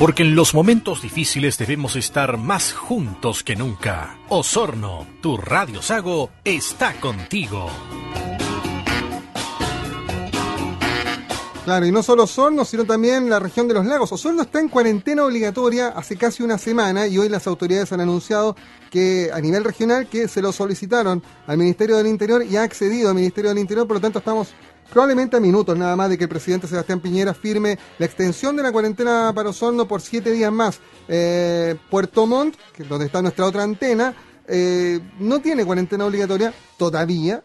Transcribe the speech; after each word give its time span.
Porque 0.00 0.22
en 0.22 0.34
los 0.34 0.54
momentos 0.54 1.02
difíciles 1.02 1.58
debemos 1.58 1.94
estar 1.94 2.38
más 2.38 2.72
juntos 2.72 3.42
que 3.42 3.54
nunca. 3.54 4.16
Osorno, 4.30 5.06
tu 5.20 5.36
Radio 5.36 5.82
Sago, 5.82 6.30
está 6.42 6.94
contigo. 6.94 7.68
Claro, 11.66 11.84
y 11.84 11.92
no 11.92 12.02
solo 12.02 12.22
Osorno, 12.22 12.64
sino 12.64 12.86
también 12.86 13.28
la 13.28 13.38
región 13.38 13.68
de 13.68 13.74
los 13.74 13.84
lagos. 13.84 14.10
Osorno 14.10 14.40
está 14.40 14.58
en 14.58 14.70
cuarentena 14.70 15.22
obligatoria 15.22 15.88
hace 15.88 16.16
casi 16.16 16.42
una 16.42 16.56
semana 16.56 17.06
y 17.06 17.18
hoy 17.18 17.28
las 17.28 17.46
autoridades 17.46 17.92
han 17.92 18.00
anunciado 18.00 18.56
que 18.90 19.30
a 19.30 19.38
nivel 19.40 19.64
regional 19.64 20.08
que 20.08 20.28
se 20.28 20.40
lo 20.40 20.50
solicitaron 20.50 21.22
al 21.46 21.58
Ministerio 21.58 21.98
del 21.98 22.06
Interior 22.06 22.42
y 22.42 22.56
ha 22.56 22.62
accedido 22.62 23.10
al 23.10 23.14
Ministerio 23.14 23.50
del 23.50 23.58
Interior, 23.58 23.86
por 23.86 23.98
lo 23.98 24.00
tanto 24.00 24.20
estamos 24.20 24.48
probablemente 24.90 25.36
a 25.36 25.40
minutos 25.40 25.76
nada 25.76 25.96
más 25.96 26.10
de 26.10 26.18
que 26.18 26.24
el 26.24 26.30
presidente 26.30 26.66
Sebastián 26.66 27.00
Piñera 27.00 27.34
firme 27.34 27.78
la 27.98 28.06
extensión 28.06 28.56
de 28.56 28.62
la 28.62 28.72
cuarentena 28.72 29.32
para 29.34 29.50
Osorno 29.50 29.86
por 29.86 30.00
siete 30.00 30.32
días 30.32 30.52
más. 30.52 30.80
Eh, 31.08 31.76
Puerto 31.90 32.26
Montt, 32.26 32.56
que 32.74 32.82
es 32.82 32.88
donde 32.88 33.06
está 33.06 33.22
nuestra 33.22 33.46
otra 33.46 33.62
antena, 33.62 34.14
eh, 34.46 35.00
no 35.18 35.40
tiene 35.40 35.64
cuarentena 35.64 36.06
obligatoria 36.06 36.52
todavía. 36.76 37.42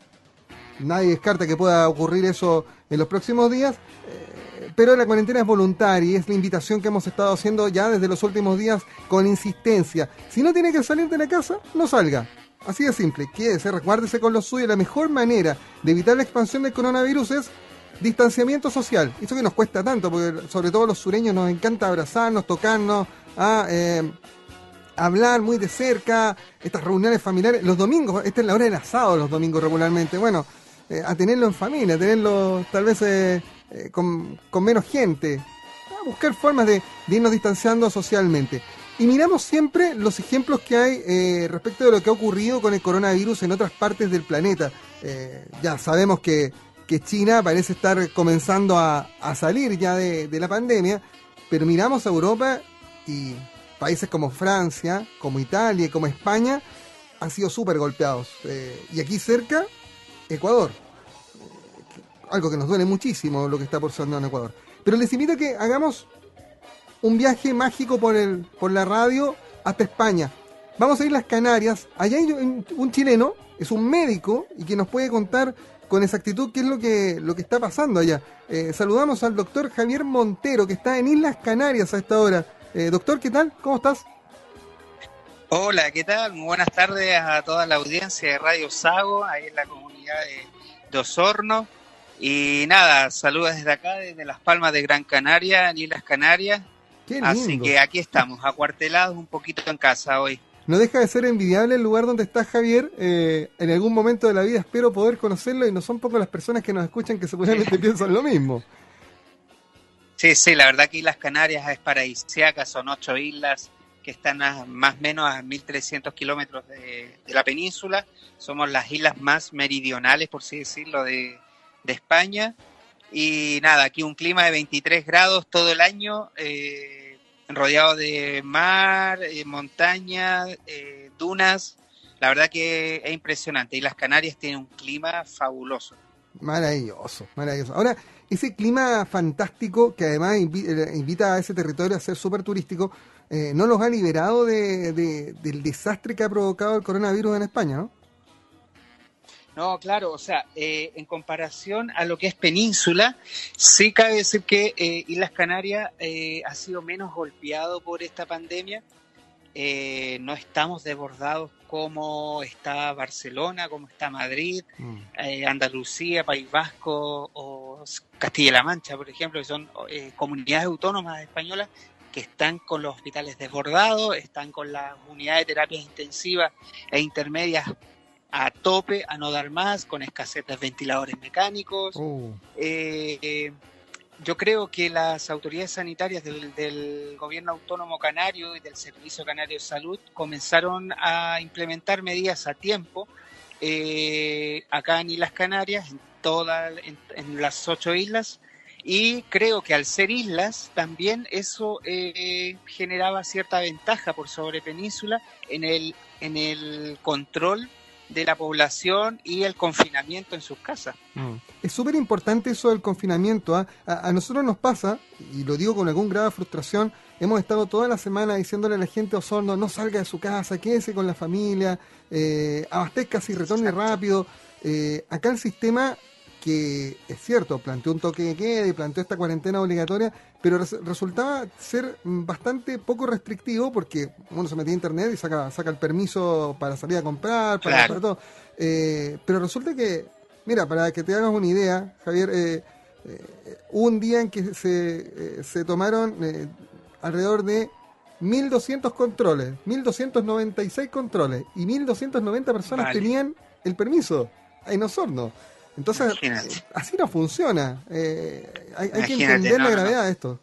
Nadie 0.80 1.10
descarta 1.10 1.48
que 1.48 1.56
pueda 1.56 1.88
ocurrir 1.88 2.26
eso 2.26 2.66
en 2.90 3.00
los 3.00 3.08
próximos 3.08 3.50
días. 3.52 3.76
Eh, 4.08 4.72
pero 4.76 4.96
la 4.96 5.06
cuarentena 5.06 5.40
es 5.40 5.46
voluntaria 5.46 6.12
y 6.12 6.16
es 6.16 6.28
la 6.28 6.36
invitación 6.36 6.82
que 6.82 6.90
hemos 6.90 7.08
estado 7.08 7.34
haciendo 7.34 7.68
ya 7.70 7.90
desde 7.90 8.08
los 8.08 8.24
últimos 8.24 8.58
días 8.58 8.84
con 9.08 9.26
insistencia. 9.26 10.10
Si 10.30 10.44
no 10.44 10.52
tiene 10.52 10.72
que 10.72 10.84
salir 10.84 11.08
de 11.08 11.18
la 11.18 11.28
casa, 11.28 11.60
no 11.74 11.88
salga. 11.88 12.28
Así 12.68 12.84
de 12.84 12.94
simple, 12.94 13.28
quédese, 13.34 13.72
recuérdese 13.72 14.20
con 14.20 14.34
lo 14.34 14.42
suyo. 14.42 14.66
La 14.68 14.76
mejor 14.76 15.10
manera 15.10 15.56
de 15.84 15.92
evitar 15.92 16.18
la 16.18 16.24
expansión 16.24 16.64
del 16.64 16.74
coronavirus 16.74 17.32
es 17.32 17.50
distanciamiento 18.00 18.70
social. 18.70 19.14
Eso 19.22 19.36
que 19.36 19.44
nos 19.44 19.54
cuesta 19.54 19.84
tanto, 19.84 20.10
porque 20.10 20.48
sobre 20.50 20.72
todo 20.72 20.88
los 20.88 20.98
sureños 20.98 21.36
nos 21.36 21.50
encanta 21.50 21.88
abrazarnos, 21.88 22.48
tocarnos, 22.48 23.08
a, 23.38 23.68
eh, 23.70 24.12
hablar 24.96 25.42
muy 25.42 25.58
de 25.58 25.68
cerca, 25.68 26.36
estas 26.62 26.84
reuniones 26.84 27.22
familiares. 27.22 27.64
Los 27.64 27.78
domingos, 27.78 28.26
esta 28.26 28.42
es 28.42 28.48
la 28.48 28.56
hora 28.56 28.66
del 28.66 28.76
asado 28.76 29.18
los 29.18 29.30
domingos 29.30 29.62
regularmente. 29.62 30.18
Bueno, 30.18 30.46
eh, 30.90 31.02
a 31.06 31.16
tenerlo 31.16 31.48
en 31.48 31.54
familia, 31.54 31.96
a 31.96 31.98
tenerlo 32.00 32.66
tal 32.72 32.86
vez 32.86 33.02
eh, 33.02 33.42
con, 33.92 34.40
menos 34.62 34.86
gente. 34.86 35.42
A 36.02 36.06
buscar 36.06 36.34
formas 36.34 36.66
de 36.68 36.82
irnos 37.08 37.32
distanciando 37.32 37.90
socialmente. 37.90 38.62
Y 38.98 39.08
miramos 39.08 39.44
siempre 39.44 39.94
los 39.94 40.20
ejemplos 40.20 40.62
que 40.62 40.78
hay 40.78 41.02
eh, 41.06 41.48
respecto 41.52 41.84
de 41.84 41.92
lo 41.92 42.02
que 42.02 42.10
ha 42.10 42.14
ocurrido 42.14 42.62
con 42.62 42.74
el 42.74 42.82
coronavirus 42.82 43.44
en 43.44 43.52
otras 43.52 43.72
partes 43.72 44.10
del 44.10 44.24
planeta. 44.24 44.72
Eh, 45.02 45.46
ya 45.62 45.78
sabemos 45.78 46.22
que, 46.22 46.54
China 47.04 47.42
parece 47.44 47.74
estar 47.74 48.12
comenzando 48.12 48.78
a, 48.78 49.08
salir 49.36 49.78
ya 49.78 49.96
de, 49.96 50.40
la 50.40 50.48
pandemia, 50.48 51.02
pero 51.50 51.66
miramos 51.66 52.06
a 52.06 52.10
Europa 52.10 52.62
y 53.08 53.34
países 53.80 54.08
como 54.08 54.30
Francia, 54.30 55.06
como 55.20 55.40
Italia 55.40 55.92
como 55.92 56.08
España 56.08 56.62
han 57.20 57.32
sido 57.32 57.50
súper 57.50 57.78
golpeados. 57.78 58.30
Eh, 58.46 58.86
y 58.94 59.02
aquí 59.02 59.20
cerca, 59.20 59.66
Ecuador. 60.30 60.72
algo 62.30 62.50
que 62.50 62.58
nos 62.58 62.68
duele 62.68 62.86
muchísimo 62.86 63.48
lo 63.50 63.58
que 63.58 63.66
está 63.66 63.80
pasando 63.80 64.18
en 64.18 64.26
Ecuador. 64.26 64.54
Pero 64.84 64.96
les 64.96 65.12
invito 65.12 65.34
a 65.34 65.36
que 65.36 65.56
hagamos 65.56 66.08
un 67.02 67.18
viaje 67.18 67.54
mágico 67.54 68.00
por, 68.00 68.16
el, 68.16 68.46
por 68.60 68.72
la 68.72 68.86
radio 68.86 69.36
hasta 69.64 69.84
España. 69.84 70.32
Vamos 70.78 71.00
a 71.00 71.06
ir 71.06 71.12
las 71.12 71.26
Canarias. 71.26 71.88
Allá 71.98 72.18
hay 72.18 72.32
un, 72.32 72.92
chileno, 72.92 73.34
es 73.60 73.72
un 73.72 73.90
médico 73.90 74.48
y 74.58 74.66
que 74.66 74.76
nos 74.76 74.88
puede 74.88 75.10
contar 75.10 75.56
con 75.88 76.04
exactitud 76.04 76.52
qué 76.52 76.62
es 76.62 76.66
lo 76.66 76.80
que, 76.80 77.18
lo 77.22 77.36
que 77.36 77.42
está 77.42 77.60
pasando 77.60 78.00
allá. 78.00 78.22
Eh, 78.50 78.74
saludamos 78.74 79.24
al 79.24 79.36
doctor 79.36 79.72
Javier 79.72 80.04
Montero, 80.04 80.68
que 80.68 80.74
está 80.74 80.98
en 80.98 81.08
Islas 81.08 81.38
Canarias 81.38 81.94
a 81.94 81.98
esta 81.98 82.20
hora. 82.20 82.46
Eh, 82.74 82.90
doctor, 82.90 83.20
¿qué 83.20 83.32
tal? 83.32 83.54
¿Cómo 83.62 83.78
estás? 83.78 84.06
Hola, 85.50 85.92
¿qué 85.92 86.04
tal? 86.04 86.34
Muy 86.34 86.46
buenas 86.46 86.68
tardes 86.74 87.18
a 87.18 87.42
toda 87.44 87.66
la 87.66 87.76
audiencia 87.76 88.32
de 88.32 88.38
Radio 88.40 88.70
Sago, 88.70 89.24
ahí 89.24 89.46
en 89.48 89.56
la 89.56 89.66
comunidad 89.66 90.16
de, 90.92 90.98
Osorno. 90.98 91.68
Y 92.20 92.66
nada, 92.68 93.12
saludos 93.12 93.56
desde 93.56 93.72
acá, 93.72 93.96
desde 93.96 94.24
Las 94.26 94.40
Palmas 94.40 94.72
de 94.74 94.82
Gran 94.82 95.04
Canaria, 95.04 95.70
en 95.70 95.78
Islas 95.78 96.04
Canarias. 96.04 96.62
Así 97.22 97.60
que 97.60 97.80
aquí 97.80 98.00
estamos, 98.00 98.40
acuartelados 98.44 99.18
un 99.18 99.28
poquito 99.28 99.62
en 99.70 99.78
casa 99.78 100.22
hoy. 100.22 100.40
No 100.68 100.80
deja 100.80 101.00
de 101.00 101.08
ser 101.08 101.26
envidiable 101.26 101.76
el 101.76 101.84
lugar 101.84 102.06
donde 102.06 102.24
está 102.24 102.44
Javier. 102.44 102.92
Eh, 102.98 103.50
en 103.60 103.70
algún 103.70 103.94
momento 103.94 104.28
de 104.28 104.34
la 104.34 104.42
vida 104.42 104.60
espero 104.60 104.92
poder 104.92 105.18
conocerlo 105.18 105.68
y 105.68 105.72
no 105.72 105.82
son 105.82 106.00
pocas 106.00 106.20
las 106.20 106.28
personas 106.28 106.64
que 106.64 106.74
nos 106.74 106.84
escuchan 106.84 107.20
que 107.20 107.28
seguramente 107.28 107.78
piensan 107.80 108.14
lo 108.14 108.24
mismo. 108.24 108.64
Sí, 110.16 110.34
sí, 110.34 110.56
la 110.56 110.66
verdad 110.66 110.90
que 110.90 111.00
Islas 111.00 111.18
Canarias 111.18 111.70
es 111.70 111.78
paradisíaca, 111.78 112.66
son 112.66 112.90
ocho 112.90 113.16
islas 113.18 113.70
que 114.02 114.12
están 114.12 114.42
a, 114.42 114.66
más 114.66 114.96
o 114.96 115.02
menos 115.02 115.30
a 115.30 115.42
1.300 115.42 116.14
kilómetros 116.14 116.68
de, 116.68 117.18
la 117.28 117.44
península. 117.44 118.06
Somos 118.38 118.70
las 118.70 118.92
islas 118.92 119.18
más 119.18 119.54
meridionales, 119.54 120.30
por 120.30 120.42
así 120.42 120.60
decirlo, 120.60 121.04
de, 121.04 121.38
de 121.84 121.94
España 121.94 122.56
y 123.12 123.60
nada, 123.62 123.84
aquí 123.84 124.04
un 124.04 124.16
clima 124.16 124.46
de 124.46 124.52
23 124.52 125.06
grados 125.06 125.48
todo 125.48 125.72
el 125.72 125.82
año, 125.82 126.32
eh, 126.38 127.18
rodeado 127.50 127.96
de 127.96 128.42
mar, 128.44 129.20
eh, 129.24 129.46
montaña, 129.46 130.46
eh, 130.66 131.12
dunas. 131.18 131.78
La 132.20 132.30
verdad 132.30 132.50
que 132.50 133.02
es 133.04 133.12
impresionante. 133.12 133.78
Y 133.78 133.82
las 133.82 133.96
Canarias 133.96 134.38
tienen 134.38 134.60
un 134.60 134.66
clima 134.66 135.24
fabuloso. 135.26 135.96
Maravilloso, 136.42 137.28
maravilloso. 137.36 137.74
Ahora, 137.74 137.96
ese 138.30 138.56
clima 138.56 139.06
fantástico 139.06 139.96
que 139.96 140.06
además 140.06 140.38
invita 140.38 141.36
a 141.36 141.40
ese 141.40 141.54
territorio 141.54 141.96
a 141.96 142.00
ser 142.00 142.16
súper 142.16 142.44
turístico, 142.44 142.92
no 143.30 143.66
los 143.68 143.82
ha 143.82 143.90
liberado 143.90 144.46
del 144.46 145.64
desastre 145.64 146.16
que 146.16 146.24
ha 146.24 146.30
provocado 146.30 146.76
el 146.76 146.84
coronavirus 146.84 147.38
en 147.38 147.44
España, 147.44 147.78
¿no? 147.78 147.92
No, 149.56 149.80
claro, 149.80 150.12
o 150.12 150.18
sea, 150.18 150.46
eh, 150.56 150.92
en 150.96 151.06
comparación 151.06 151.90
a 151.96 152.04
lo 152.04 152.18
que 152.18 152.28
es 152.28 152.36
península, 152.36 153.16
sí 153.56 153.94
cabe 153.94 154.16
decir 154.16 154.44
que 154.44 154.74
eh, 154.76 155.06
Islas 155.08 155.32
Canarias 155.32 155.92
eh, 155.98 156.42
ha 156.46 156.54
sido 156.54 156.82
menos 156.82 157.14
golpeado 157.14 157.80
por 157.80 158.04
esta 158.04 158.26
pandemia. 158.26 158.84
no 160.20 160.34
estamos 160.34 160.84
desbordados 160.84 161.52
como 161.68 162.44
está 162.44 162.92
Barcelona, 162.92 163.70
como 163.70 163.88
está 163.88 164.10
Madrid, 164.10 164.64
mm. 164.78 165.48
Andalucía, 165.48 166.26
País 166.26 166.52
Vasco 166.52 167.30
o 167.34 167.84
Castilla-La 168.18 168.64
Mancha, 168.64 168.98
por 168.98 169.10
ejemplo, 169.10 169.40
que 169.40 169.46
son 169.46 169.70
comunidades 170.18 170.66
autónomas 170.66 171.22
españolas 171.22 171.70
que 172.12 172.20
están 172.20 172.60
con 172.60 172.82
los 172.82 172.96
hospitales 172.96 173.38
desbordados, 173.38 174.18
están 174.18 174.52
con 174.52 174.74
las 174.74 174.96
unidades 175.08 175.48
de 175.48 175.54
terapias 175.54 175.84
intensivas 175.84 176.52
e 176.92 177.00
intermedias 177.00 177.66
a 178.32 178.52
tope, 178.52 179.06
a 179.08 179.18
no 179.18 179.32
dar 179.32 179.50
más, 179.50 179.86
con 179.86 180.02
escasez 180.02 180.46
de 180.46 180.58
ventiladores 180.58 181.18
mecánicos. 181.20 181.96
Oh. 181.96 182.34
Eh, 182.58 183.52
yo 184.24 184.38
creo 184.38 184.68
que 184.68 184.90
las 184.90 185.30
autoridades 185.30 185.72
sanitarias 185.72 186.24
del, 186.24 187.18
gobierno 187.18 187.54
autónomo 187.54 188.00
canario 188.00 188.56
y 188.56 188.60
del 188.60 188.76
Servicio 188.76 189.26
Canario 189.26 189.56
de 189.56 189.64
Salud 189.64 190.00
comenzaron 190.14 190.94
a 190.98 191.40
implementar 191.42 192.02
medidas 192.02 192.48
a 192.48 192.54
tiempo 192.54 193.08
eh, 193.62 194.64
acá 194.70 195.02
en 195.02 195.10
Islas 195.10 195.32
Canarias, 195.32 195.92
en, 195.92 196.00
todas 196.22 196.74
en, 197.16 197.42
las 197.42 197.68
ocho 197.68 197.94
islas, 197.94 198.40
y 198.84 199.24
creo 199.24 199.62
que 199.62 199.74
al 199.74 199.86
ser 199.86 200.12
islas 200.12 200.72
también 200.76 201.28
eso 201.32 201.80
eh, 201.84 202.58
generaba 202.66 203.24
cierta 203.24 203.60
ventaja 203.60 204.14
por 204.14 204.30
sobre 204.30 204.62
península 204.62 205.22
en 205.50 205.64
el, 205.64 205.96
en 206.22 206.38
el 206.38 206.98
control 207.02 207.70
de 208.10 208.26
la 208.26 208.36
población 208.36 209.20
y 209.24 209.44
el 209.44 209.56
confinamiento 209.56 210.36
en 210.36 210.42
sus 210.42 210.58
casas. 210.60 210.96
Mm. 211.16 211.36
Es 211.64 211.72
súper 211.72 211.96
importante 211.96 212.52
eso 212.52 212.70
del 212.70 212.82
confinamiento. 212.82 213.56
¿ah? 213.56 213.68
A, 213.86 214.12
nosotros 214.14 214.44
nos 214.44 214.58
pasa, 214.58 215.00
y 215.34 215.44
lo 215.44 215.58
digo 215.58 215.76
con 215.76 215.88
algún 215.88 216.10
grado 216.10 216.26
de 216.26 216.32
frustración, 216.32 216.94
hemos 217.20 217.40
estado 217.40 217.66
toda 217.66 217.88
la 217.88 217.98
semana 217.98 218.36
diciéndole 218.36 218.76
a 218.76 218.78
la 218.78 218.86
gente 218.86 219.16
Osorno, 219.16 219.58
no 219.58 219.70
salga 219.70 220.00
de 220.00 220.06
su 220.06 220.20
casa, 220.20 220.58
quédese 220.60 220.94
con 220.94 221.08
la 221.08 221.14
familia, 221.14 221.80
eh, 222.12 222.68
abastezca 222.70 223.22
y 223.28 223.34
retorne 223.34 223.72
rápido. 223.72 224.28
Eh, 224.64 225.06
acá 225.10 225.30
el 225.30 225.40
sistema 225.40 225.98
que 226.46 226.98
es 227.08 227.20
cierto, 227.20 227.58
planteó 227.58 227.92
un 227.92 228.00
toque 228.00 228.22
de 228.22 228.36
queda 228.36 228.68
y 228.68 228.74
planteó 228.74 229.02
esta 229.02 229.18
cuarentena 229.18 229.60
obligatoria, 229.60 230.14
pero 230.46 230.60
resultaba 230.60 231.48
ser 231.58 231.98
bastante 232.04 232.78
poco 232.78 233.08
restrictivo 233.08 233.72
porque 233.72 234.12
uno 234.30 234.48
se 234.48 234.56
metía 234.56 234.74
a 234.74 234.76
internet 234.76 235.10
y 235.12 235.18
saca, 235.18 235.50
saca 235.50 235.72
el 235.72 235.78
permiso 235.78 236.56
para 236.60 236.78
salir 236.78 237.00
a 237.00 237.02
comprar, 237.02 237.60
para, 237.60 237.88
todo. 237.88 238.20
Eh, 238.56 239.18
pero 239.26 239.40
resulta 239.40 239.74
que, 239.74 240.06
mira, 240.46 240.68
para 240.68 240.92
que 240.92 241.02
te 241.02 241.16
hagas 241.16 241.32
una 241.32 241.48
idea, 241.48 241.96
Javier, 242.06 242.30
eh, 242.32 242.64
eh, 243.06 243.58
hubo 243.72 243.88
un 243.88 244.00
día 244.00 244.22
en 244.22 244.30
que 244.30 244.54
se, 244.54 245.44
se 245.44 245.66
tomaron 245.66 246.14
alrededor 247.02 247.44
de 247.44 247.68
1.200 248.22 248.94
controles, 248.94 249.52
1.296 249.66 250.92
controles 250.92 251.44
y 251.56 251.66
1.290 251.66 252.46
personas 252.46 252.94
tenían 252.94 253.34
el 253.64 253.76
permiso 253.76 254.30
en 254.68 254.84
Osorno. 254.84 255.32
Entonces, 255.78 256.14
así 256.74 256.96
no 256.98 257.08
funciona. 257.08 257.84
Eh, 257.90 258.74
hay, 258.78 258.90
que 258.90 259.14
entender 259.14 259.60
la 259.60 259.70
gravedad 259.70 260.06
de 260.06 260.12
esto. 260.12 260.40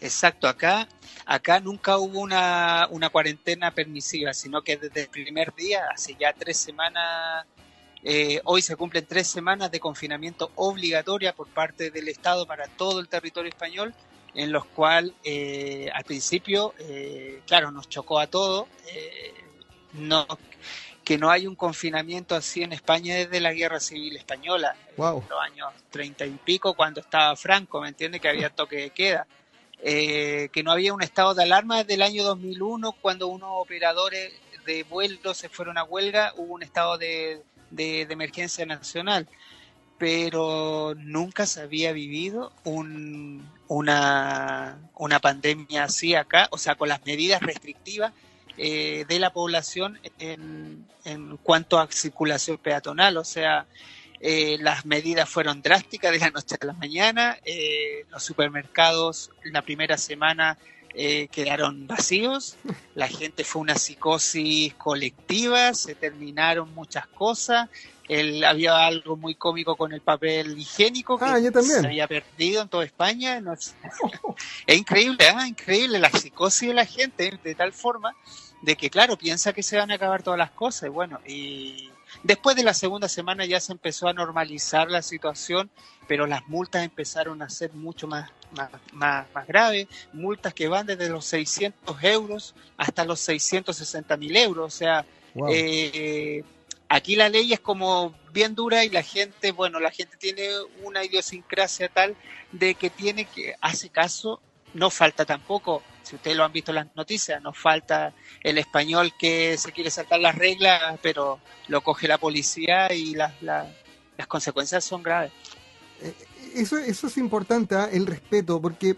Exacto, 0.00 0.48
acá, 0.48 0.88
acá 1.26 1.60
nunca 1.60 1.98
hubo 1.98 2.20
una, 2.20 2.88
una 2.90 3.10
cuarentena 3.10 3.72
permisiva, 3.72 4.32
sino 4.32 4.62
que 4.62 4.76
desde 4.76 5.02
el 5.02 5.08
primer 5.08 5.54
día, 5.54 5.84
hace 5.92 6.16
ya 6.18 6.32
tres 6.32 6.56
semanas, 6.56 7.46
eh, 8.02 8.40
hoy 8.44 8.62
se 8.62 8.76
cumplen 8.76 9.04
tres 9.06 9.26
semanas 9.26 9.70
de 9.70 9.78
confinamiento 9.78 10.50
obligatoria 10.54 11.34
por 11.34 11.48
parte 11.48 11.90
del 11.90 12.08
Estado 12.08 12.46
para 12.46 12.66
todo 12.66 13.00
el 13.00 13.08
territorio 13.08 13.50
español, 13.50 13.94
en 14.34 14.52
los 14.52 14.64
cuales 14.64 15.12
eh, 15.22 15.90
al 15.92 16.04
principio, 16.04 16.74
eh, 16.78 17.42
claro, 17.46 17.70
nos 17.70 17.88
chocó 17.88 18.20
a 18.20 18.26
todos, 18.26 18.66
no, 19.92 20.26
que 21.10 21.18
no 21.18 21.28
hay 21.28 21.48
un 21.48 21.56
confinamiento 21.56 22.36
así 22.36 22.62
en 22.62 22.72
España 22.72 23.16
desde 23.16 23.40
la 23.40 23.52
Guerra 23.52 23.80
Civil 23.80 24.16
Española, 24.16 24.76
en 24.96 25.02
los 25.02 25.40
años 25.42 25.72
treinta 25.90 26.24
y 26.24 26.30
pico, 26.30 26.74
cuando 26.74 27.00
estaba 27.00 27.34
Franco, 27.34 27.80
¿me 27.80 27.88
entiende? 27.88 28.20
Que 28.20 28.28
había 28.28 28.48
toque 28.48 28.76
de 28.76 28.90
queda. 28.90 29.26
Eh, 29.82 30.50
que 30.52 30.62
no 30.62 30.70
había 30.70 30.94
un 30.94 31.02
estado 31.02 31.34
de 31.34 31.42
alarma 31.42 31.78
desde 31.78 31.94
el 31.94 32.02
año 32.02 32.22
2001, 32.22 32.92
cuando 32.92 33.26
unos 33.26 33.48
operadores 33.54 34.32
de 34.64 34.84
vuelos 34.84 35.36
se 35.36 35.48
fueron 35.48 35.78
a 35.78 35.82
huelga, 35.82 36.32
hubo 36.36 36.54
un 36.54 36.62
estado 36.62 36.96
de, 36.96 37.42
de, 37.72 38.02
emergencia 38.02 38.64
nacional. 38.64 39.26
Pero 39.98 40.94
nunca 40.96 41.44
se 41.44 41.62
había 41.62 41.90
vivido 41.90 42.52
un, 42.62 43.50
una, 43.66 44.78
una 44.94 45.18
pandemia 45.18 45.82
así 45.82 46.14
acá, 46.14 46.46
o 46.52 46.56
sea, 46.56 46.76
con 46.76 46.88
las 46.88 47.04
medidas 47.04 47.42
restrictivas 47.42 48.12
eh, 48.62 49.06
de 49.08 49.18
la 49.18 49.32
población 49.32 49.98
en, 50.18 50.84
en, 51.06 51.38
cuanto 51.38 51.78
a 51.78 51.90
circulación 51.90 52.58
peatonal, 52.58 53.16
o 53.16 53.24
sea, 53.24 53.64
eh, 54.20 54.58
las 54.60 54.84
medidas 54.84 55.30
fueron 55.30 55.62
drásticas 55.62 56.12
de 56.12 56.18
la 56.18 56.28
noche 56.28 56.56
a 56.60 56.66
la 56.66 56.74
mañana, 56.74 57.38
eh, 57.46 58.04
los 58.10 58.22
supermercados 58.22 59.30
en 59.44 59.54
la 59.54 59.62
primera 59.62 59.96
semana 59.96 60.58
quedaron 60.92 61.86
vacíos, 61.86 62.56
la 62.96 63.06
gente 63.06 63.44
fue 63.44 63.62
una 63.62 63.76
psicosis 63.76 64.74
colectiva, 64.74 65.72
se 65.72 65.94
terminaron 65.94 66.74
muchas 66.74 67.06
cosas, 67.06 67.70
el, 68.10 68.42
había 68.44 68.86
algo 68.86 69.16
muy 69.16 69.36
cómico 69.36 69.76
con 69.76 69.92
el 69.92 70.00
papel 70.00 70.58
higiénico 70.58 71.16
que 71.16 71.24
ah, 71.26 71.38
se 71.62 71.86
había 71.86 72.08
perdido 72.08 72.60
en 72.62 72.68
toda 72.68 72.84
España. 72.84 73.40
es 74.66 74.76
increíble, 74.76 75.24
¿eh? 75.28 75.46
increíble 75.46 76.00
la 76.00 76.10
psicosis 76.10 76.68
de 76.68 76.74
la 76.74 76.84
gente, 76.84 77.38
de 77.42 77.54
tal 77.54 77.72
forma 77.72 78.14
de 78.62 78.76
que, 78.76 78.90
claro, 78.90 79.16
piensa 79.16 79.52
que 79.52 79.62
se 79.62 79.76
van 79.76 79.90
a 79.90 79.94
acabar 79.94 80.22
todas 80.22 80.38
las 80.38 80.50
cosas. 80.50 80.88
Y 80.88 80.90
bueno, 80.90 81.20
y 81.26 81.90
después 82.22 82.56
de 82.56 82.62
la 82.62 82.74
segunda 82.74 83.08
semana 83.08 83.44
ya 83.44 83.60
se 83.60 83.72
empezó 83.72 84.08
a 84.08 84.12
normalizar 84.12 84.90
la 84.90 85.02
situación, 85.02 85.70
pero 86.06 86.26
las 86.26 86.46
multas 86.48 86.84
empezaron 86.84 87.42
a 87.42 87.48
ser 87.48 87.72
mucho 87.72 88.06
más, 88.06 88.30
más, 88.52 88.70
más, 88.92 89.46
graves, 89.46 89.88
multas 90.12 90.54
que 90.54 90.68
van 90.68 90.86
desde 90.86 91.08
los 91.08 91.24
600 91.26 92.02
euros 92.04 92.54
hasta 92.76 93.04
los 93.04 93.20
660 93.20 94.16
mil 94.16 94.36
euros. 94.36 94.74
O 94.74 94.76
sea, 94.76 95.04
eh, 95.48 96.42
Aquí 96.92 97.14
la 97.14 97.28
ley 97.28 97.52
es 97.52 97.60
como 97.60 98.16
bien 98.32 98.56
dura 98.56 98.84
y 98.84 98.88
la 98.88 99.04
gente, 99.04 99.52
bueno, 99.52 99.78
la 99.78 99.92
gente 99.92 100.16
tiene 100.16 100.48
una 100.82 101.04
idiosincrasia 101.04 101.88
tal 101.88 102.16
de 102.50 102.74
que 102.74 102.90
tiene 102.90 103.26
que, 103.26 103.54
hace 103.60 103.90
caso, 103.90 104.40
no 104.74 104.90
falta 104.90 105.24
tampoco, 105.24 105.84
si 106.02 106.16
ustedes 106.16 106.36
lo 106.36 106.44
han 106.44 106.52
visto 106.52 106.70
en 106.70 106.76
las 106.76 106.96
noticias, 106.96 107.40
no 107.42 107.52
falta 107.52 108.12
el 108.42 108.58
español 108.58 109.12
que 109.18 109.56
se 109.58 109.72
quiere 109.72 109.90
saltar 109.90 110.20
las 110.20 110.34
reglas, 110.34 110.98
pero 111.02 111.40
lo 111.68 111.82
coge 111.82 112.08
la 112.08 112.18
policía 112.18 112.92
y 112.92 113.14
las, 113.14 113.32
consecuencias 114.28 114.84
son 114.84 115.02
graves. 115.02 115.32
Eh, 116.02 116.14
eso, 116.54 116.78
eso 116.78 117.06
es 117.06 117.16
importante, 117.16 117.74
¿ah? 117.74 117.88
el 117.90 118.06
respeto, 118.06 118.60
porque 118.60 118.96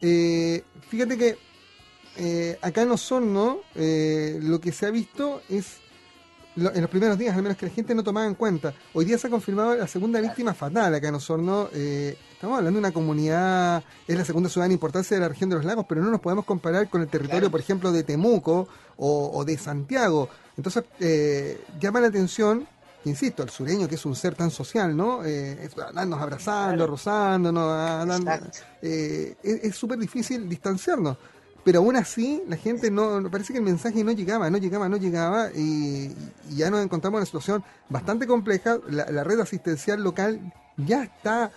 eh, 0.00 0.62
fíjate 0.88 1.18
que 1.18 1.38
eh, 2.16 2.58
acá 2.60 2.82
en 2.82 2.90
Osorno 2.90 3.60
eh, 3.74 4.38
lo 4.42 4.60
que 4.60 4.72
se 4.72 4.86
ha 4.86 4.90
visto 4.90 5.42
es 5.48 5.78
en 6.56 6.80
los 6.80 6.90
primeros 6.90 7.16
días, 7.16 7.36
al 7.36 7.42
menos 7.42 7.56
que 7.56 7.66
la 7.66 7.72
gente 7.72 7.94
no 7.94 8.02
tomaba 8.02 8.26
en 8.26 8.34
cuenta. 8.34 8.74
Hoy 8.92 9.04
día 9.04 9.18
se 9.18 9.28
ha 9.28 9.30
confirmado 9.30 9.76
la 9.76 9.86
segunda 9.86 10.20
víctima 10.20 10.52
fatal 10.52 10.94
acá 10.94 11.08
en 11.08 11.14
Osorno. 11.14 11.68
Eh, 11.72 12.16
estamos 12.32 12.58
hablando 12.58 12.78
de 12.78 12.86
una 12.86 12.92
comunidad, 12.92 13.84
es 14.06 14.18
la 14.18 14.24
segunda 14.24 14.48
ciudad 14.48 14.66
en 14.66 14.72
importancia 14.72 15.16
de 15.16 15.20
la 15.20 15.28
región 15.28 15.50
de 15.50 15.56
los 15.56 15.64
lagos, 15.64 15.86
pero 15.88 16.02
no 16.02 16.10
nos 16.10 16.20
podemos 16.20 16.44
comparar 16.44 16.88
con 16.88 17.02
el 17.02 17.08
territorio, 17.08 17.50
por 17.50 17.60
ejemplo, 17.60 17.92
de 17.92 18.02
Temuco 18.02 18.68
o, 18.96 19.44
de 19.44 19.56
Santiago. 19.56 20.28
Entonces, 20.56 20.84
eh, 20.98 21.62
llama 21.80 22.00
la 22.00 22.08
atención, 22.08 22.66
insisto, 23.04 23.42
el 23.42 23.50
sureño, 23.50 23.88
que 23.88 23.94
es 23.94 24.04
un 24.04 24.16
ser 24.16 24.34
tan 24.34 24.50
social, 24.50 24.94
¿no? 24.96 25.24
Eh, 25.24 25.70
andarnos 25.88 26.20
abrazando, 26.20 26.86
rozándonos, 26.86 28.10
eh, 28.82 29.36
es 29.42 29.74
súper 29.76 29.98
difícil 29.98 30.48
distanciarnos 30.48 31.16
pero 31.64 31.80
aún 31.80 31.96
así 31.96 32.42
la 32.48 32.56
gente 32.56 32.90
no, 32.90 33.22
parece 33.30 33.52
que 33.52 33.58
el 33.58 33.64
mensaje 33.64 34.02
no 34.02 34.12
llegaba, 34.12 34.48
no 34.50 34.58
llegaba, 34.58 34.88
no 34.88 34.96
llegaba 34.96 35.50
y, 35.54 36.14
ya 36.50 36.70
nos 36.70 36.82
encontramos 36.82 37.18
en 37.18 37.20
una 37.20 37.26
situación 37.26 37.64
bastante 37.88 38.26
compleja. 38.26 38.78
La, 38.88 39.24
red 39.24 39.40
asistencial 39.40 40.02
local 40.02 40.40
ya 40.76 41.04
está, 41.04 41.50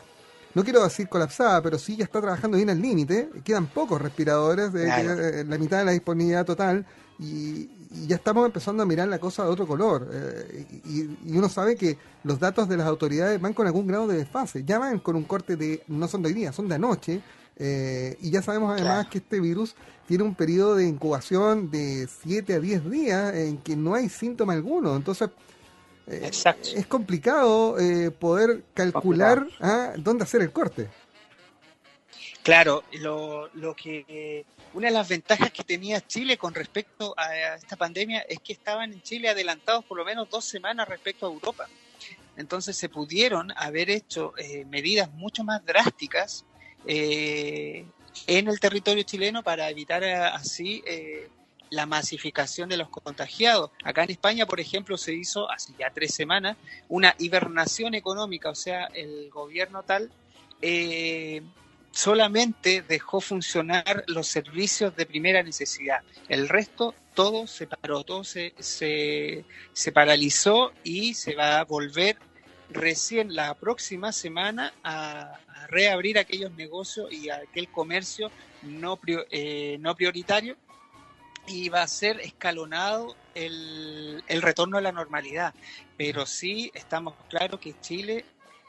no 0.53 0.63
quiero 0.63 0.83
decir 0.83 1.07
colapsada, 1.07 1.61
pero 1.61 1.79
sí 1.79 1.95
ya 1.95 2.03
está 2.03 2.19
trabajando 2.21 2.57
bien 2.57 2.69
al 2.69 2.81
límite. 2.81 3.29
Quedan 3.43 3.67
pocos 3.67 4.01
respiradores, 4.01 4.73
de, 4.73 4.87
eh, 4.87 5.43
la 5.45 5.57
mitad 5.57 5.79
de 5.79 5.85
la 5.85 5.91
disponibilidad 5.91 6.45
total 6.45 6.85
y, 7.19 7.69
ya 8.07 8.15
estamos 8.15 8.43
empezando 8.47 8.81
a 8.81 8.87
mirar 8.87 9.07
la 9.07 9.19
cosa 9.19 9.43
de 9.43 9.49
otro 9.49 9.67
color. 9.67 10.09
Eh, 10.11 10.81
y, 10.85 11.37
uno 11.37 11.47
sabe 11.47 11.75
que 11.75 11.97
los 12.23 12.39
datos 12.39 12.67
de 12.67 12.75
las 12.75 12.87
autoridades 12.87 13.39
van 13.39 13.53
con 13.53 13.67
algún 13.67 13.87
grado 13.87 14.07
de 14.07 14.17
desfase, 14.17 14.63
ya 14.65 14.79
van 14.79 14.99
con 14.99 15.15
un 15.15 15.23
corte 15.23 15.55
de, 15.55 15.83
no 15.87 16.07
son 16.07 16.23
de 16.23 16.29
hoy 16.29 16.33
día, 16.33 16.51
son 16.51 16.67
de 16.67 16.75
anoche 16.75 17.21
eh, 17.55 18.17
y 18.21 18.31
ya 18.31 18.41
sabemos 18.41 18.71
además 18.71 19.07
que 19.07 19.19
este 19.19 19.39
virus 19.39 19.75
tiene 20.07 20.23
un 20.23 20.35
periodo 20.35 20.75
de 20.75 20.87
incubación 20.87 21.69
de 21.69 22.07
7 22.23 22.55
a 22.55 22.59
10 22.59 22.89
días 22.89 23.35
en 23.35 23.57
que 23.57 23.75
no 23.75 23.93
hay 23.93 24.09
síntoma 24.09 24.53
alguno. 24.53 24.95
Entonces, 24.95 25.29
eh, 26.07 26.31
es 26.75 26.87
complicado 26.87 27.79
eh, 27.79 28.11
poder 28.11 28.63
calcular 28.73 29.47
¿ah? 29.61 29.93
dónde 29.97 30.23
hacer 30.23 30.41
el 30.41 30.51
corte. 30.51 30.89
Claro, 32.41 32.83
lo, 32.93 33.47
lo 33.53 33.73
que 33.73 34.45
una 34.73 34.87
de 34.87 34.93
las 34.93 35.07
ventajas 35.07 35.51
que 35.51 35.63
tenía 35.63 36.05
Chile 36.05 36.37
con 36.37 36.53
respecto 36.53 37.13
a 37.15 37.55
esta 37.55 37.77
pandemia 37.77 38.19
es 38.27 38.39
que 38.39 38.51
estaban 38.51 38.91
en 38.91 39.01
Chile 39.01 39.29
adelantados 39.29 39.85
por 39.85 39.97
lo 39.97 40.03
menos 40.03 40.29
dos 40.29 40.43
semanas 40.43 40.89
respecto 40.89 41.25
a 41.25 41.29
Europa. 41.29 41.69
Entonces 42.35 42.75
se 42.75 42.89
pudieron 42.89 43.53
haber 43.55 43.89
hecho 43.89 44.33
medidas 44.67 45.09
mucho 45.13 45.45
más 45.45 45.63
drásticas 45.63 46.43
eh, 46.85 47.85
en 48.27 48.47
el 48.47 48.59
territorio 48.59 49.03
chileno 49.03 49.43
para 49.43 49.69
evitar 49.69 50.03
eh, 50.03 50.13
así 50.13 50.83
eh, 50.85 51.29
la 51.69 51.85
masificación 51.85 52.69
de 52.69 52.77
los 52.77 52.89
contagiados. 52.89 53.71
Acá 53.83 54.03
en 54.03 54.11
España, 54.11 54.45
por 54.45 54.59
ejemplo, 54.59 54.97
se 54.97 55.13
hizo 55.13 55.49
hace 55.49 55.73
ya 55.77 55.89
tres 55.89 56.13
semanas 56.13 56.57
una 56.89 57.15
hibernación 57.17 57.95
económica, 57.95 58.49
o 58.49 58.55
sea, 58.55 58.85
el 58.93 59.29
gobierno 59.29 59.83
tal 59.83 60.11
solamente 61.91 62.81
dejó 62.81 63.21
funcionar 63.21 64.03
los 64.07 64.27
servicios 64.27 64.95
de 64.95 65.05
primera 65.05 65.43
necesidad. 65.43 66.01
El 66.27 66.49
resto, 66.49 66.95
todo 67.13 67.45
se 67.47 67.67
paró, 67.67 68.03
todo 68.03 68.23
se, 68.23 68.53
se, 68.59 69.45
se 69.73 69.91
paralizó 69.91 70.71
y 70.83 71.13
se 71.13 71.35
va 71.35 71.59
a 71.59 71.65
volver 71.65 72.17
recién 72.69 73.35
la 73.35 73.53
próxima 73.55 74.11
semana 74.11 74.73
a, 74.83 75.39
reabrir 75.69 76.19
aquellos 76.19 76.51
negocios 76.51 77.11
y 77.11 77.29
aquel 77.29 77.69
comercio 77.69 78.29
no, 78.63 78.99
eh, 79.31 79.77
no 79.79 79.95
prioritario 79.95 80.57
y 81.47 81.69
va 81.69 81.81
a 81.81 81.87
ser 81.87 82.19
escalonado 82.19 83.15
el, 83.33 84.23
el, 84.27 84.41
retorno 84.41 84.77
a 84.77 84.81
la 84.81 84.91
normalidad. 84.91 85.53
Pero 85.97 86.25
sí 86.25 86.69
estamos 86.73 87.15
claros 87.29 87.59
que 87.59 87.79
Chile 87.79 88.25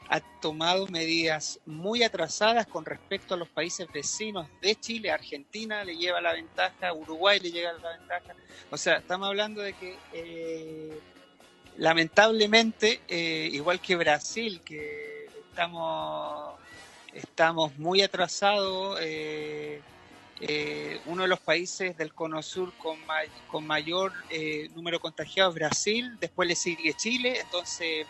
ha 0.09 0.19
tomado 0.39 0.87
medidas 0.87 1.59
muy 1.65 2.03
atrasadas 2.03 2.67
con 2.67 2.85
respecto 2.85 3.33
a 3.33 3.37
los 3.37 3.49
países 3.49 3.87
vecinos 3.91 4.47
de 4.61 4.75
Chile. 4.75 5.11
Argentina 5.11 5.83
le 5.83 5.97
lleva 5.97 6.21
la 6.21 6.33
ventaja, 6.33 6.93
Uruguay 6.93 7.39
le 7.39 7.51
llega 7.51 7.73
la 7.73 7.97
ventaja. 7.97 8.35
O 8.69 8.77
sea, 8.77 8.97
estamos 8.97 9.27
hablando 9.27 9.61
de 9.61 9.73
que 9.73 9.97
eh, 10.13 10.99
lamentablemente, 11.77 13.01
eh, 13.07 13.49
igual 13.51 13.79
que 13.79 13.95
Brasil, 13.95 14.61
que 14.63 15.27
estamos, 15.49 16.55
estamos 17.13 17.77
muy 17.77 18.01
atrasados, 18.01 18.99
eh, 19.01 19.81
eh, 20.41 20.99
uno 21.05 21.23
de 21.23 21.29
los 21.29 21.39
países 21.39 21.95
del 21.97 22.13
Cono 22.13 22.41
Sur 22.41 22.73
con, 22.77 22.97
mayor 23.65 24.11
número 24.75 24.99
contagiado 24.99 25.49
es 25.49 25.55
Brasil, 25.55 26.17
después 26.19 26.47
le 26.47 26.55
sigue 26.55 26.93
Chile, 26.93 27.39
entonces 27.39 28.05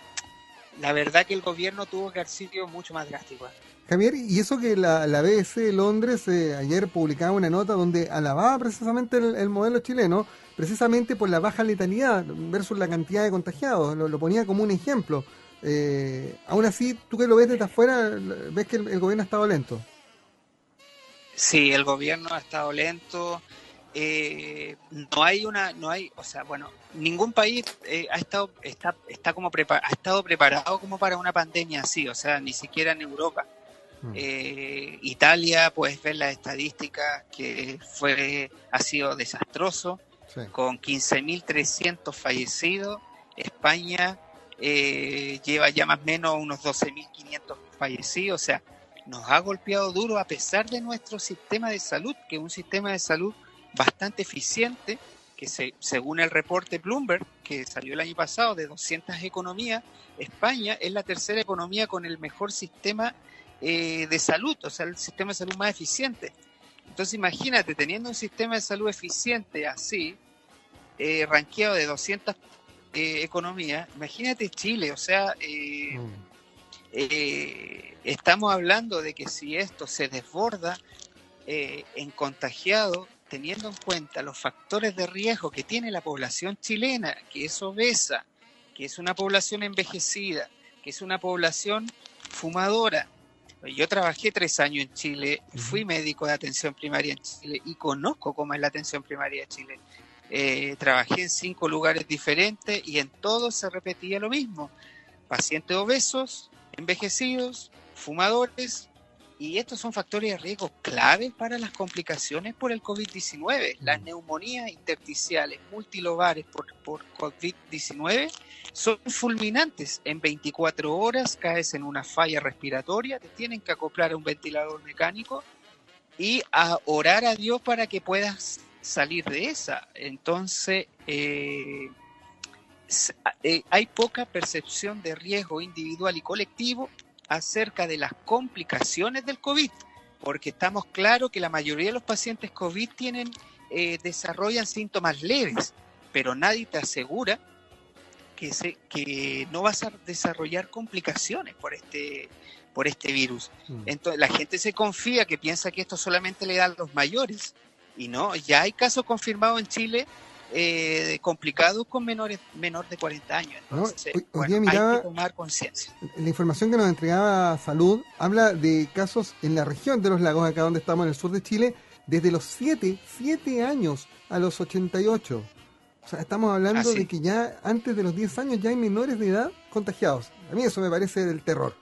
la 0.81 0.93
verdad 0.93 1.25
que 1.25 1.33
el 1.33 1.41
gobierno 1.41 1.85
tuvo 1.85 2.11
que 2.11 2.19
haber 2.19 2.29
sido 2.29 2.67
mucho 2.67 2.93
más 2.93 3.09
drástico. 3.09 3.47
Javier, 3.87 4.15
y 4.15 4.39
eso 4.39 4.57
que 4.57 4.75
la, 4.75 5.05
la 5.05 5.21
BBC 5.21 5.57
de 5.57 5.73
Londres 5.73 6.27
ayer 6.27 6.87
publicaba 6.87 7.33
una 7.33 7.49
nota 7.49 7.73
donde 7.73 8.09
alababa 8.09 8.57
precisamente 8.57 9.17
el 9.17 9.49
modelo 9.49 9.79
chileno, 9.79 10.25
precisamente 10.55 11.15
por 11.15 11.29
la 11.29 11.39
baja 11.39 11.63
letalidad 11.63 12.25
versus 12.27 12.77
la 12.77 12.87
cantidad 12.87 13.23
de 13.23 13.31
contagiados. 13.31 13.95
Lo, 13.95 14.19
ponía 14.19 14.45
como 14.45 14.63
un 14.63 14.71
ejemplo. 14.71 15.23
Eh, 15.61 16.35
aún 16.47 16.65
así, 16.65 16.97
tú 17.09 17.17
que 17.17 17.27
lo 17.27 17.35
ves 17.35 17.49
desde 17.49 17.65
afuera, 17.65 18.11
ves 18.51 18.67
que 18.67 18.77
el, 18.77 18.99
gobierno 18.99 19.21
ha 19.21 19.25
estado 19.25 19.47
lento. 19.47 19.81
Sí, 21.35 21.71
el 21.71 21.83
gobierno 21.83 22.29
ha 22.31 22.39
estado 22.39 22.71
lento. 22.71 23.41
Eh, 23.97 24.75
no 24.91 25.23
hay 25.23 25.45
una, 25.45 25.71
no 25.71 25.89
hay, 25.89 26.11
o 26.17 26.23
sea, 26.23 26.43
bueno, 26.43 26.69
ningún 26.95 27.31
país 27.31 27.63
eh, 27.85 28.07
ha 28.11 28.17
estado, 28.17 28.49
está, 28.61 28.93
está 29.07 29.31
como 29.31 29.49
ha 29.49 29.89
estado 29.89 30.21
preparado 30.21 30.79
como 30.79 30.97
para 30.97 31.15
una 31.15 31.31
pandemia 31.31 31.79
así, 31.79 32.05
o 32.09 32.13
sea, 32.13 32.41
ni 32.41 32.51
siquiera 32.51 32.91
en 32.91 33.01
Europa. 33.01 33.45
Mm. 34.01 34.11
Eh, 34.13 34.99
Italia, 35.01 35.71
puedes 35.73 36.01
ver 36.03 36.17
las 36.17 36.33
estadísticas 36.33 37.23
que 37.31 37.79
fue, 37.93 38.51
ha 38.69 38.79
sido 38.79 39.15
desastroso, 39.15 39.97
con 40.51 40.77
15.300 40.77 42.13
fallecidos. 42.13 43.01
España 43.37 44.19
lleva 44.59 45.69
ya 45.69 45.85
más 45.85 45.99
o 45.99 46.05
menos 46.05 46.35
unos 46.35 46.61
12.500 46.61 47.55
fallecidos, 47.79 48.41
o 48.41 48.45
sea, 48.45 48.61
nos 49.05 49.29
ha 49.29 49.39
golpeado 49.39 49.93
duro 49.93 50.19
a 50.19 50.25
pesar 50.25 50.69
de 50.69 50.81
nuestro 50.81 51.17
sistema 51.17 51.69
de 51.69 51.79
salud, 51.79 52.13
que 52.27 52.35
es 52.35 52.41
un 52.41 52.49
sistema 52.49 52.91
de 52.91 52.99
salud 52.99 53.33
bastante 53.75 54.21
eficiente, 54.21 54.97
que 55.35 55.47
se, 55.47 55.73
según 55.79 56.19
el 56.19 56.29
reporte 56.29 56.77
Bloomberg, 56.77 57.25
que 57.43 57.65
salió 57.65 57.93
el 57.93 57.99
año 57.99 58.15
pasado 58.15 58.55
de 58.55 58.67
200 58.67 59.21
economías, 59.23 59.83
España 60.17 60.73
es 60.73 60.91
la 60.91 61.03
tercera 61.03 61.41
economía 61.41 61.87
con 61.87 62.05
el 62.05 62.17
mejor 62.17 62.51
sistema 62.51 63.13
eh, 63.61 64.07
de 64.07 64.19
salud, 64.19 64.57
o 64.63 64.69
sea, 64.69 64.85
el 64.85 64.97
sistema 64.97 65.31
de 65.31 65.35
salud 65.35 65.55
más 65.57 65.71
eficiente. 65.71 66.33
Entonces 66.87 67.15
imagínate, 67.15 67.75
teniendo 67.75 68.09
un 68.09 68.15
sistema 68.15 68.55
de 68.55 68.61
salud 68.61 68.87
eficiente 68.87 69.67
así, 69.67 70.15
eh, 70.97 71.25
ranqueado 71.25 71.75
de 71.75 71.85
200 71.85 72.35
eh, 72.93 73.21
economías, 73.21 73.89
imagínate 73.95 74.49
Chile, 74.49 74.93
o 74.93 74.97
sea, 74.97 75.35
eh, 75.41 75.97
mm. 75.97 76.13
estamos 78.05 78.53
hablando 78.53 79.01
de 79.01 79.13
que 79.13 79.27
si 79.27 79.57
esto 79.57 79.87
se 79.87 80.07
desborda 80.07 80.77
en 81.47 82.09
contagiado, 82.11 83.07
teniendo 83.29 83.69
en 83.69 83.75
cuenta 83.75 84.21
los 84.21 84.37
factores 84.37 84.95
de 84.95 85.07
riesgo 85.07 85.49
que 85.49 85.63
tiene 85.63 85.91
la 85.91 86.01
población 86.01 86.57
chilena, 86.57 87.15
que 87.31 87.45
es 87.45 87.61
obesa, 87.61 88.25
que 88.75 88.85
es 88.85 88.99
una 88.99 89.15
población 89.15 89.63
envejecida, 89.63 90.49
que 90.83 90.89
es 90.91 91.01
una 91.01 91.19
población 91.19 91.91
fumadora. 92.29 93.07
Yo 93.63 93.87
trabajé 93.87 94.31
tres 94.31 94.59
años 94.59 94.85
en 94.85 94.93
Chile, 94.93 95.41
fui 95.55 95.85
médico 95.85 96.27
de 96.27 96.33
atención 96.33 96.73
primaria 96.75 97.13
en 97.13 97.19
Chile 97.19 97.61
y 97.65 97.75
conozco 97.75 98.33
cómo 98.33 98.53
es 98.53 98.59
la 98.59 98.67
atención 98.67 99.01
primaria 99.01 99.41
de 99.41 99.47
Chile. 99.47 99.79
Eh, 100.29 100.75
trabajé 100.77 101.23
en 101.23 101.29
cinco 101.29 101.67
lugares 101.67 102.07
diferentes 102.07 102.81
y 102.85 102.99
en 102.99 103.09
todos 103.09 103.55
se 103.55 103.69
repetía 103.69 104.19
lo 104.19 104.29
mismo. 104.29 104.69
Pacientes 105.27 105.75
obesos, 105.75 106.51
envejecidos, 106.73 107.71
fumadores, 107.95 108.89
y 109.37 109.57
estos 109.57 109.79
son 109.79 109.91
factores 109.91 110.31
de 110.31 110.37
riesgo 110.37 110.71
claves 110.81 111.33
para 111.33 111.57
las 111.57 111.71
complicaciones 111.71 112.53
por 112.53 112.71
el 112.71 112.81
COVID-19. 112.81 113.77
Las 113.81 114.01
mm. 114.01 114.05
neumonías 114.05 114.71
intersticiales 114.71 115.59
multilobares 115.71 116.45
por, 116.45 116.73
por 116.83 117.05
COVID-19 117.17 118.31
son 118.71 118.99
fulminantes. 119.05 120.01
En 120.05 120.21
24 120.21 120.95
horas 120.95 121.37
caes 121.37 121.73
en 121.73 121.83
una 121.83 122.03
falla 122.03 122.39
respiratoria, 122.39 123.19
te 123.19 123.27
tienen 123.29 123.61
que 123.61 123.71
acoplar 123.71 124.11
a 124.11 124.17
un 124.17 124.23
ventilador 124.23 124.81
mecánico 124.83 125.43
y 126.17 126.41
a 126.51 126.77
orar 126.85 127.25
a 127.25 127.35
Dios 127.35 127.61
para 127.61 127.87
que 127.87 127.99
puedas 127.99 128.61
salir 128.81 129.25
de 129.25 129.45
esa. 129.45 129.87
Entonces, 129.95 130.87
eh, 131.07 131.89
eh, 133.43 133.63
hay 133.69 133.85
poca 133.87 134.25
percepción 134.25 135.01
de 135.01 135.15
riesgo 135.15 135.59
individual 135.59 136.15
y 136.15 136.21
colectivo 136.21 136.89
acerca 137.27 137.87
de 137.87 137.97
las 137.97 138.13
complicaciones 138.25 139.25
del 139.25 139.39
COVID, 139.39 139.71
porque 140.21 140.49
estamos 140.49 140.85
claros 140.85 141.31
que 141.31 141.39
la 141.39 141.49
mayoría 141.49 141.87
de 141.87 141.93
los 141.93 142.03
pacientes 142.03 142.51
COVID 142.51 142.89
tienen, 142.95 143.31
eh, 143.69 143.97
desarrollan 144.01 144.65
síntomas 144.65 145.21
leves, 145.21 145.73
pero 146.11 146.35
nadie 146.35 146.65
te 146.65 146.77
asegura 146.77 147.39
que, 148.35 148.53
se, 148.53 148.77
que 148.89 149.47
no 149.51 149.61
vas 149.61 149.83
a 149.83 149.91
desarrollar 150.05 150.69
complicaciones 150.69 151.55
por 151.55 151.73
este, 151.73 152.29
por 152.73 152.87
este 152.87 153.11
virus. 153.11 153.51
Mm. 153.67 153.83
Entonces 153.85 154.19
la 154.19 154.27
gente 154.27 154.57
se 154.57 154.73
confía 154.73 155.25
que 155.25 155.37
piensa 155.37 155.71
que 155.71 155.81
esto 155.81 155.97
solamente 155.97 156.45
le 156.45 156.55
da 156.55 156.65
a 156.65 156.69
los 156.69 156.93
mayores. 156.93 157.55
Y 157.97 158.09
no, 158.09 158.35
ya 158.35 158.63
hay 158.63 158.73
casos 158.73 159.05
confirmados 159.05 159.59
en 159.59 159.67
Chile 159.67 160.07
eh, 160.53 161.19
complicados 161.21 161.85
con 161.87 162.05
menores 162.05 162.39
menor 162.55 162.87
de 162.87 162.97
40 162.97 163.37
años. 163.37 163.61
hay 164.11 164.61
que 164.61 165.01
tomar 165.03 165.33
conciencia. 165.33 165.93
La 166.17 166.29
información 166.29 166.71
que 166.71 166.77
nos 166.77 166.87
entregaba 166.87 167.57
Salud 167.57 168.03
habla 168.17 168.53
de 168.53 168.89
casos 168.93 169.33
en 169.41 169.55
la 169.55 169.65
región 169.65 170.01
de 170.01 170.09
los 170.09 170.21
lagos, 170.21 170.47
acá 170.47 170.61
donde 170.61 170.79
estamos 170.79 171.05
en 171.05 171.09
el 171.09 171.15
sur 171.15 171.31
de 171.31 171.41
Chile, 171.41 171.75
desde 172.07 172.31
los 172.31 172.43
7, 172.43 172.99
7 173.17 173.63
años 173.63 174.07
a 174.29 174.39
los 174.39 174.59
88. 174.61 175.43
O 176.03 176.07
sea, 176.07 176.19
estamos 176.19 176.53
hablando 176.53 176.93
de 176.93 177.07
que 177.07 177.19
ya 177.19 177.59
antes 177.63 177.95
de 177.95 178.03
los 178.03 178.15
10 178.15 178.37
años 178.39 178.59
ya 178.61 178.69
hay 178.69 178.75
menores 178.75 179.17
de 179.17 179.29
edad 179.29 179.51
contagiados. 179.71 180.27
A 180.51 180.55
mí 180.55 180.63
eso 180.63 180.79
me 180.79 180.89
parece 180.89 181.25
del 181.25 181.41
terror. 181.41 181.75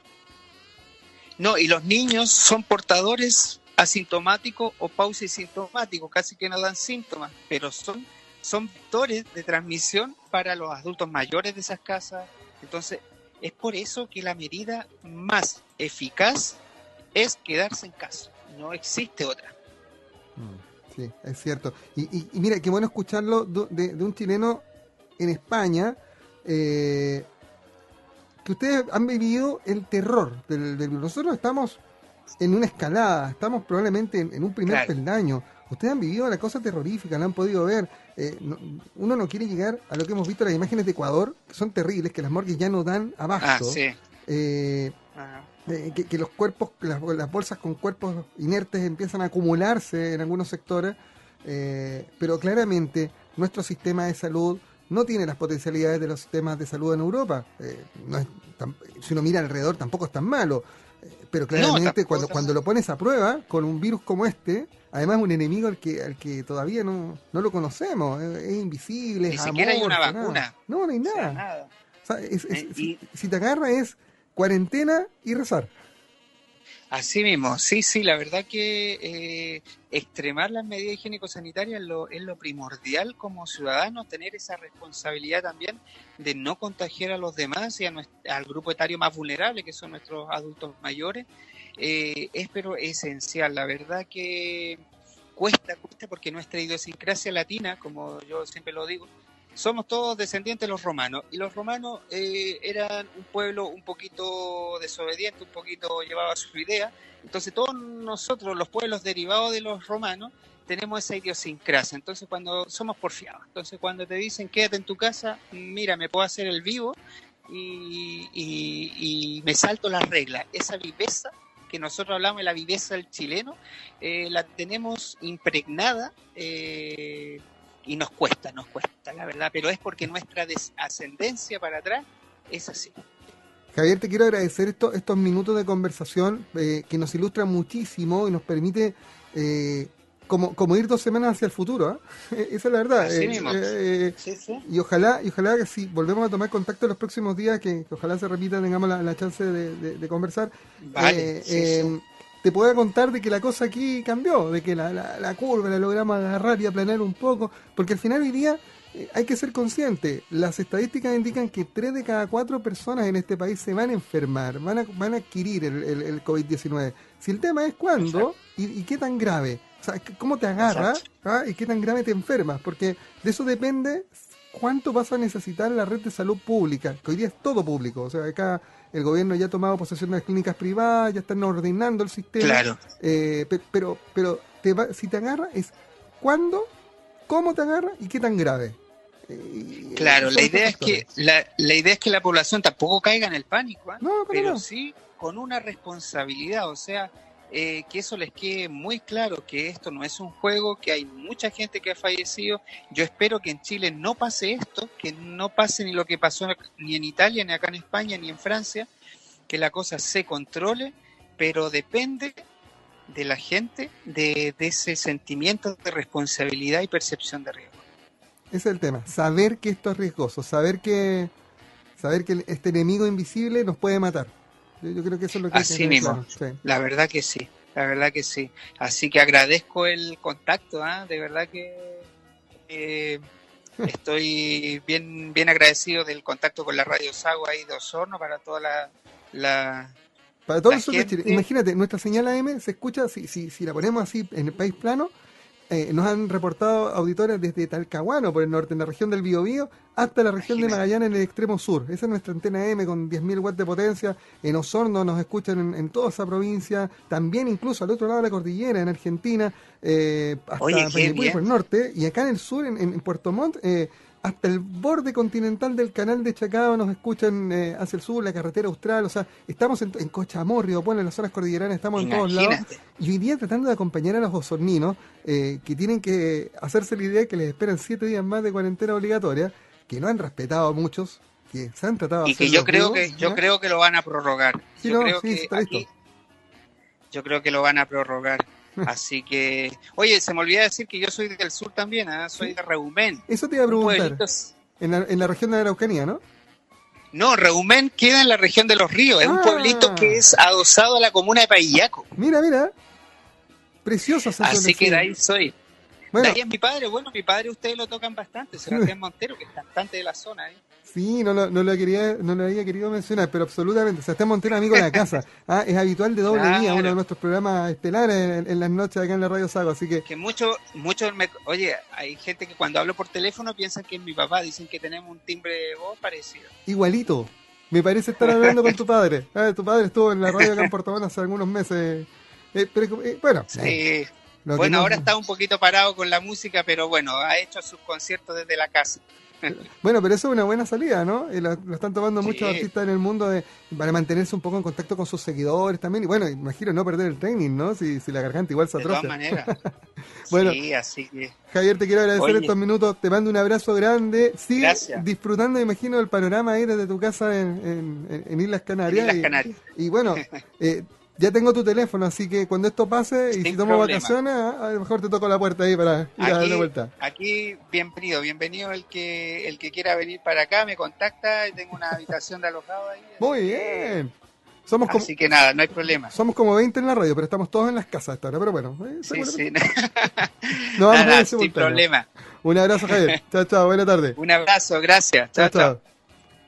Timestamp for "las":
40.43-40.53, 42.21-42.31, 46.81-47.31, 55.25-55.35, 80.51-80.63, 119.89-120.09, 160.29-160.59, 180.17-180.23, 271.05-271.15, 318.59-318.69, 377.75-377.85